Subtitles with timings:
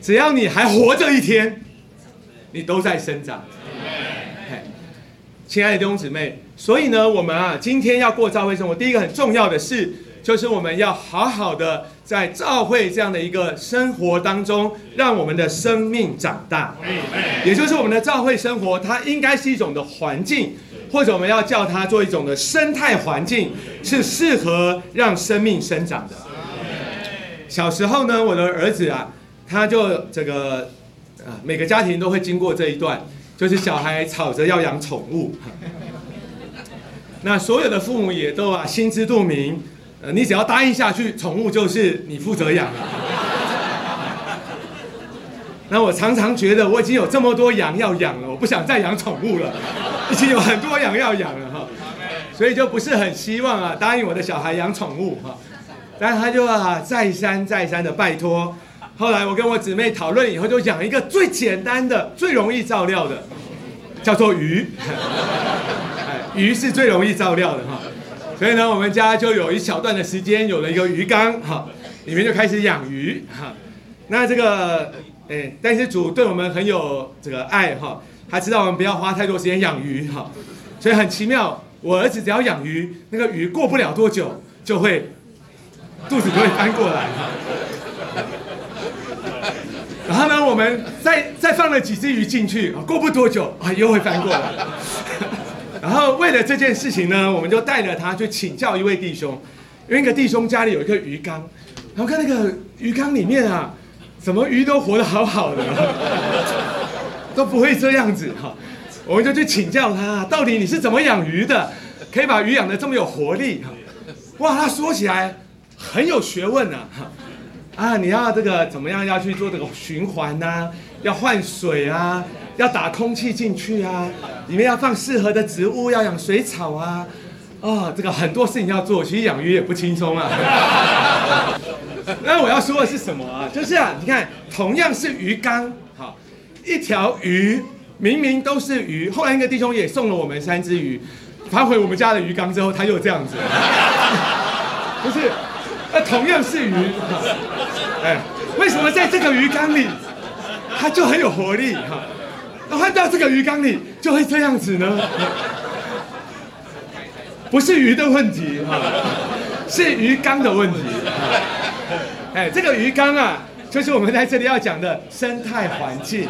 [0.00, 1.60] 只要你还活着一天，
[2.52, 3.44] 你都在生长。
[4.50, 4.58] 嘿
[5.46, 9.92] 亲爱的弟兄姊妹，所以呢，我们啊，今天要过教会生活，第一个很重要的事，
[10.22, 16.76] 就是我们要好好的在教会这样的一个生活当中，让我们的生命长大。
[17.44, 20.54] 也就是我们的教会生活，它应该是一种的环境，
[20.92, 23.52] 或者我们要叫它做一种的生态环境，
[23.82, 26.14] 是适合让生命生长的。
[27.48, 29.10] 小时候呢，我的儿子啊，
[29.48, 30.70] 他就这个
[31.26, 33.00] 啊，每个家庭都会经过这一段，
[33.36, 35.34] 就是小孩吵着要养宠物。
[37.22, 39.62] 那所有的父母也都啊心知肚明，
[40.02, 42.80] 呃，你只要答应下去，宠物就是你负责养了。
[45.70, 49.52] 那我常常觉得我已经有这么多羊要养了，我不想再养宠物了，
[50.10, 51.66] 已经有很多羊要养了哈，
[52.32, 55.36] 所以就不是很希望啊答应我的小孩养宠物哈，
[55.98, 58.56] 但他就啊再三再三的拜托，
[58.98, 63.22] 后来我跟我姊妹讨论以后，就养一个最简单的、最容易照料的，
[64.02, 64.66] 叫做鱼，
[66.34, 67.80] 鱼是最容易照料的哈，
[68.36, 71.68] 所以呢，我们家就有一小段的时间有了一个鱼缸哈，
[72.06, 73.54] 里面就开始养鱼哈，
[74.08, 74.92] 那这个。
[75.30, 80.30] 哎，但是主对我们很有这个爱哈，他知道我们不要花太多时间养鱼哈，
[80.80, 85.10] 所以很奇妙，我儿子只要养鱼，那个鱼过不了多久就会
[86.08, 87.28] 肚子就会翻过来哈。
[90.18, 94.40] 然后呢，我们再再放了几只鱼进去，过不多久啊又会翻过来。
[95.80, 99.40] 然后为了这件事情呢，我们就带着他去请教一位弟兄，
[99.88, 101.48] 因为一个弟兄家里有一个鱼缸，
[101.94, 103.74] 然后看那个鱼缸里面啊。
[104.20, 105.64] 怎么鱼都活得好好的，
[107.36, 108.52] 都不会这样子哈，
[109.06, 111.70] 我们就去请教他，到底你是怎么养鱼的，
[112.12, 113.62] 可以把鱼养得这么有活力？
[114.38, 115.36] 哇，他说起来
[115.76, 117.08] 很有学问呐哈，
[117.78, 120.68] 啊，你要这个怎么样要去做这个循环呐？
[121.02, 122.24] 要换水啊，
[122.56, 124.08] 要打空气进去啊，
[124.48, 127.06] 里面要放适合的植物，要养水草啊，
[127.60, 130.28] 啊，这个很多事情要做，其实养鱼也不轻松啊。
[132.24, 133.48] 那我要说的是什么啊？
[133.54, 136.16] 就是啊，你看，同样是鱼缸，好，
[136.66, 137.62] 一条鱼
[137.98, 141.00] 明明都是鱼，后来那个弟兄也送了我们三只鱼，
[141.48, 143.36] 发回我们家的鱼缸之后，他又这样子，
[145.04, 145.30] 不是，
[145.98, 146.72] 那同样是鱼，
[148.04, 148.18] 哎，
[148.56, 149.88] 为什么在这个鱼缸里，
[150.78, 152.02] 它就很有活力哈，
[152.70, 154.96] 那换到这个鱼缸里就会这样子呢？
[157.50, 158.80] 不是鱼的问题哈，
[159.68, 160.78] 是鱼缸的问题。
[162.32, 166.28] 哎，这个鱼缸啊，就是我们在这里要讲的生态环境。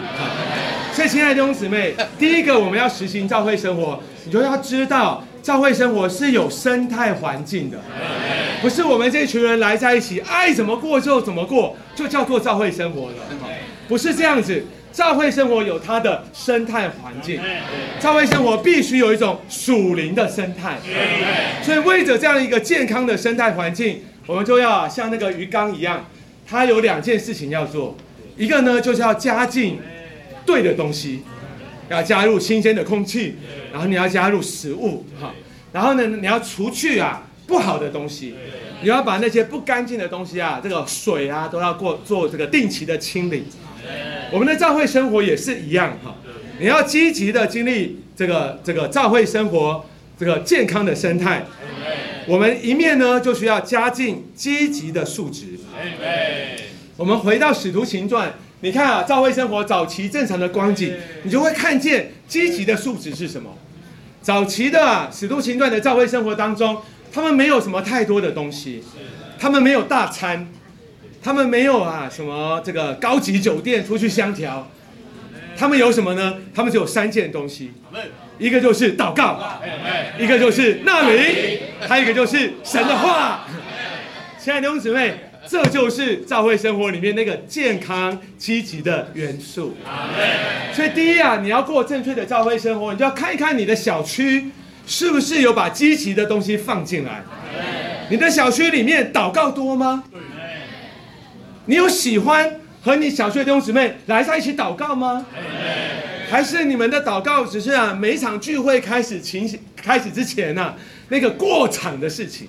[0.94, 7.76] 所以，亲爱的弟兄姊妹，第一个我们要实行教会生活，你就要知道教会生活是有生态环境的，
[8.60, 13.16] 不是我们这群人来在一起爱怎么过就怎么过，就叫做教会生活了。
[13.88, 17.40] 不是这样子，教会生活有它的生态环境，
[18.00, 20.78] 教会生活必须有一种属灵的生态。
[21.62, 24.02] 所以，为着这样一个健康的生态环境。
[24.28, 26.04] 我们就要像那个鱼缸一样，
[26.46, 27.96] 它有两件事情要做，
[28.36, 29.80] 一个呢就是要加进
[30.44, 31.22] 对的东西，
[31.88, 33.36] 要加入新鲜的空气，
[33.72, 35.32] 然后你要加入食物，哈，
[35.72, 38.34] 然后呢你要除去啊不好的东西，
[38.82, 43.44] 你要把那些不干净的东西啊，这个水啊都要过做这个定期的清理。
[44.30, 46.14] 我们的教会生活也是一样，哈，
[46.60, 49.84] 你要积极的经历这个这个教会生活
[50.18, 51.46] 这个健康的生态。
[52.26, 55.58] 我们一面呢，就需要加进积极的数值。
[56.98, 60.92] 我们回到使徒行传，你看啊，教会生活早期正常的光景，
[61.22, 63.56] 你就会看见积极的数值是什么。
[64.20, 66.76] 早期的使徒行传的教会生活当中，
[67.12, 68.82] 他们没有什么太多的东西，
[69.38, 70.48] 他们没有大餐，
[71.22, 74.70] 他们没有啊什么这个高级酒店出去相调，
[75.56, 76.36] 他们有什么呢？
[76.54, 77.72] 他们只有三件东西。
[78.38, 79.60] 一个就是祷告，
[80.16, 83.44] 一个就是纳灵，还有一个就是神的话。
[84.38, 85.14] 亲爱的弟兄姊妹，
[85.48, 89.76] 这就是教会生活里面那个健康积极的元素。
[90.72, 94.52] 所以第一啊，你要过正确的教会生活，你就要看一看你的小区
[94.88, 97.22] 是不是有把积极的东西放进来。
[98.08, 100.02] 你的小区里面祷告多吗？
[101.66, 105.26] 你有喜欢和你小区的弟兄姊妹来在一起祷告吗？
[106.30, 110.74] 还是你们的祷告只是啊，每一场聚会开始情开始之前呢，
[111.08, 112.48] 那个过场的事情，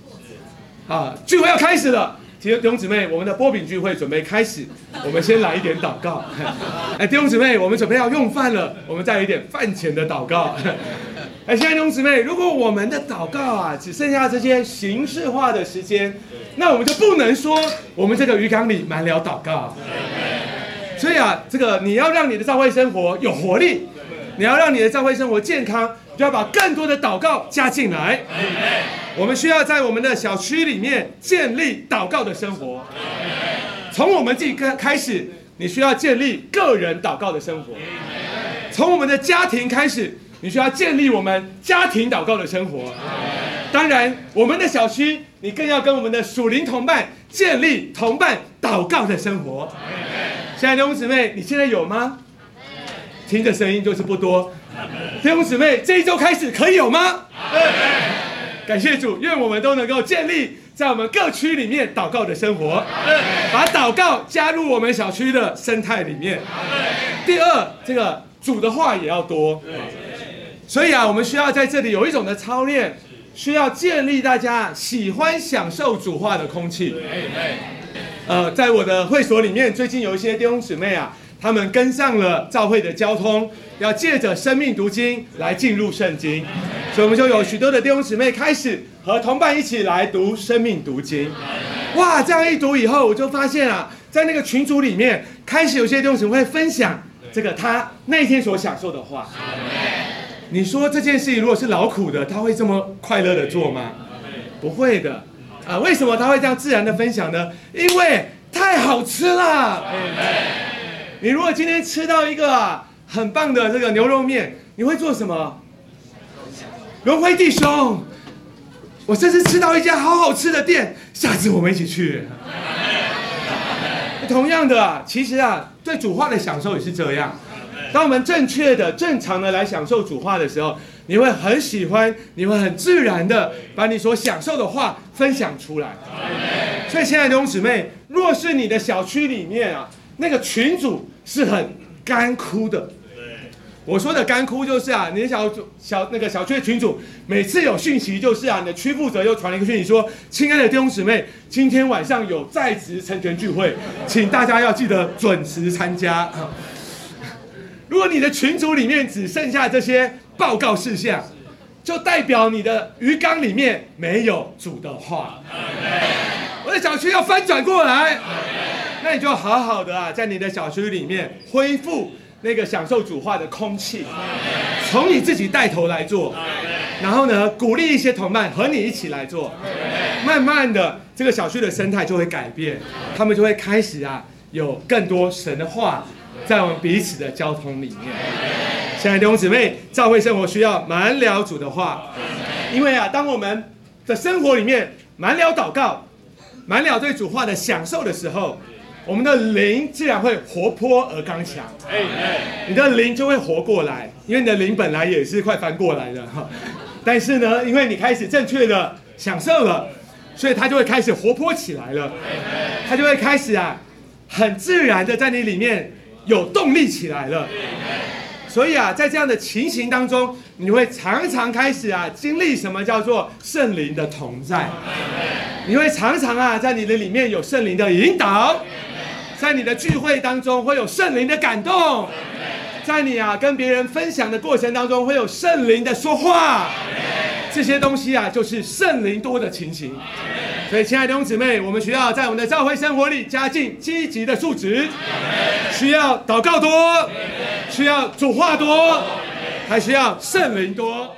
[0.87, 4.65] 啊，聚会要开始了，弟兄姊妹，我们的波饼聚会准备开始，
[5.05, 6.23] 我们先来一点祷告。
[6.97, 10.55] 哎，弟兄姊妹，我们准备要用饭了，我们再来一点饭前的祷告。
[11.49, 16.13] 哎，亲爱的弟兄姊妹，如果我们的祷告啊，只剩下这些形式化的时间，
[16.57, 17.59] 那我们就不能说
[17.95, 19.75] 我们这个鱼缸里满了祷告。
[20.95, 23.87] 所以啊，这个你要让你的教会生活有活力，
[24.37, 28.19] 你要让你的教会生活健康，就要把更多的祷告加进来。
[29.17, 32.85] 我们需要在我们的小区里面建立祷告的生活。
[33.91, 37.73] 从我们自己开开始，你需要建立个人祷告的生活。
[38.71, 42.93] 从我们的家庭开始，你需要建立我们家庭祷告的生活。
[43.71, 49.71] 当然，我们的小区，你更要跟我们的属灵同伴建立同伴祷告的生活。
[50.57, 52.19] 亲爱的弟兄姊妹，你现在有吗？
[53.27, 54.51] 听着声音就是不多。
[55.21, 57.25] 弟兄姊妹，这一周开始可以有吗？
[58.65, 62.83] 感谢主，愿我们都能够建立在我们各区里面祷告的生活，
[63.51, 66.39] 把祷告加入我们小区的生态里面。
[67.25, 69.61] 第二，这个主的话也要多。
[70.69, 72.95] 所以啊，我们需要在这里有一种的操练，
[73.33, 76.93] 需要建立大家喜欢享受主化的空气。
[78.27, 83.49] 呃，在我的会所里面，最近有一些弟兄姊妹啊，他们跟上了教会的交通，
[83.79, 86.45] 要借着生命读经来进入圣经，
[86.93, 91.31] 所以我们就有许多的弟兄姊妹开始和同伴一起来读生命读经。
[91.95, 97.01] 哇，这样一读以后，我就发现啊，在那个群组里面，开始有些弟兄姊妹会分享
[97.33, 99.27] 这个他那天所享受的话。
[100.51, 103.91] 你说这件事情如果是劳苦的，他会这么快乐的做吗？
[104.59, 105.23] 不会的。
[105.67, 107.51] 啊，为什么他会这样自然的分享呢？
[107.73, 109.85] 因为太好吃了。
[111.21, 115.61] 你如果今天吃到一个啊很棒的这个牛肉面，你会做什么？
[117.03, 118.03] 荣辉弟兄，
[119.05, 122.23] 我这次吃到一家好好吃的店，下次我们一起去。
[124.27, 127.37] 同样的啊，其实啊，对主话的享受也是这样。
[127.91, 130.77] 当我们正确的、正常的来享受主话的时候，
[131.07, 135.97] 你会很喜欢，你会很自然的把你所享受的话分享出来。
[136.87, 141.69] 所以，亲爱的弟兄姊妹，若是你的小区里面啊，那个群主是很
[142.05, 142.89] 干枯的，
[143.85, 153.75] 我说的干枯就是啊，你的小组小那个小区的群主，每次有讯息就是啊，你的区负责又传了一个讯息说：“亲爱的弟兄姊妹，今天晚上有在职成全聚会，
[154.05, 156.31] 请大家要记得准时参加。”
[157.89, 161.25] 如果你的群组里面只剩下这些报告事项，
[161.83, 165.41] 就代表你的鱼缸里面没有主的话。
[166.63, 168.19] 我的小区要翻转过来，
[169.03, 174.05] 那你就好好的啊，在你的小区里面恢复那个享受主话的空气，
[174.91, 176.35] 从你自己带头来做，
[177.01, 179.51] 然后呢，鼓励一些同伴和你一起来做，
[180.23, 182.77] 慢慢的，这个小区的生态就会改变，
[183.17, 186.05] 他们就会开始啊，有更多神的话。
[186.45, 188.13] 在我们彼此的交通里面，
[188.99, 192.11] 亲爱的弟兄姊妹，教会生活需要满了主的话，
[192.73, 193.71] 因为啊，当我们
[194.07, 196.07] 的生活里面满了祷告，
[196.65, 198.59] 满了对主话的享受的时候，
[199.05, 201.65] 我们的灵自然会活泼而刚强。
[201.87, 202.01] 哎，
[202.67, 206.49] 你的灵就会活过来，因为你的灵本来也是快翻过来的哈。
[207.05, 209.87] 但是呢，因为你开始正确的享受了，
[210.35, 212.11] 所以它就会开始活泼起来了。
[212.87, 213.79] 它就会开始啊，
[214.27, 215.93] 很自然的在你里面。
[216.25, 217.47] 有动力起来了，
[218.47, 224.69] 所以啊，在这样的情形当中，你会常常开始啊，经历什么叫做圣灵的同在。
[225.67, 228.63] 你会常常啊，在你的里面有圣灵的引导，
[229.37, 232.07] 在你的聚会当中会有圣灵的感动，
[232.83, 236.69] 在你啊跟别人分享的过程当中会有圣灵的说话。
[237.53, 239.93] 这些东西啊，就是圣灵多的情形。
[240.69, 244.87] 所以，亲爱的弟兄姊妹，我们需要在我们的教会生活里加进积极的素质，
[245.71, 247.09] 需要祷告多，
[247.69, 249.01] 需要主话多，
[249.67, 251.15] 还需要圣灵多。